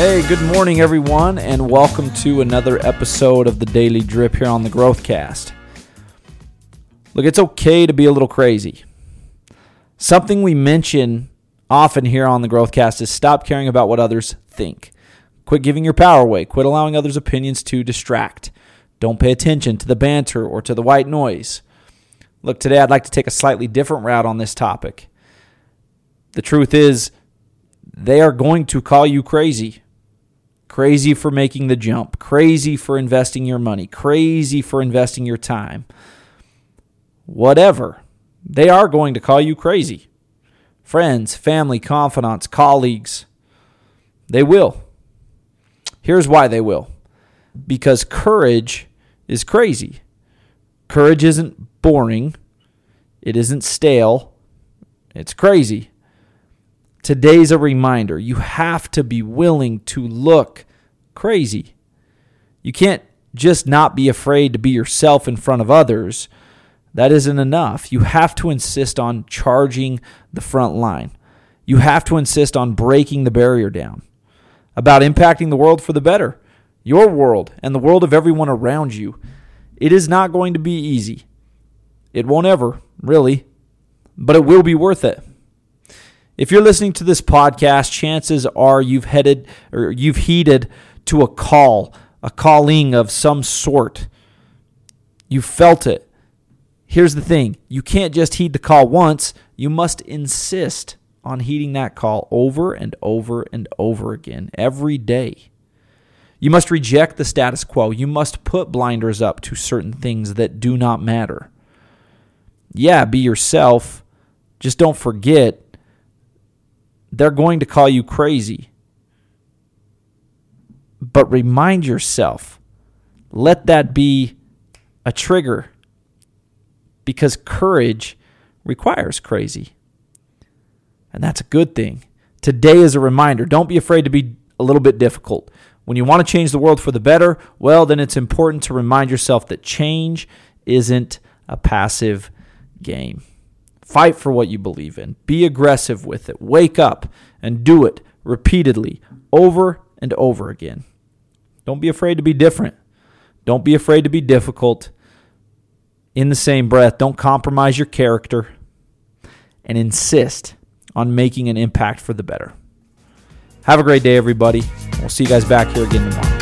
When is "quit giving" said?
15.44-15.84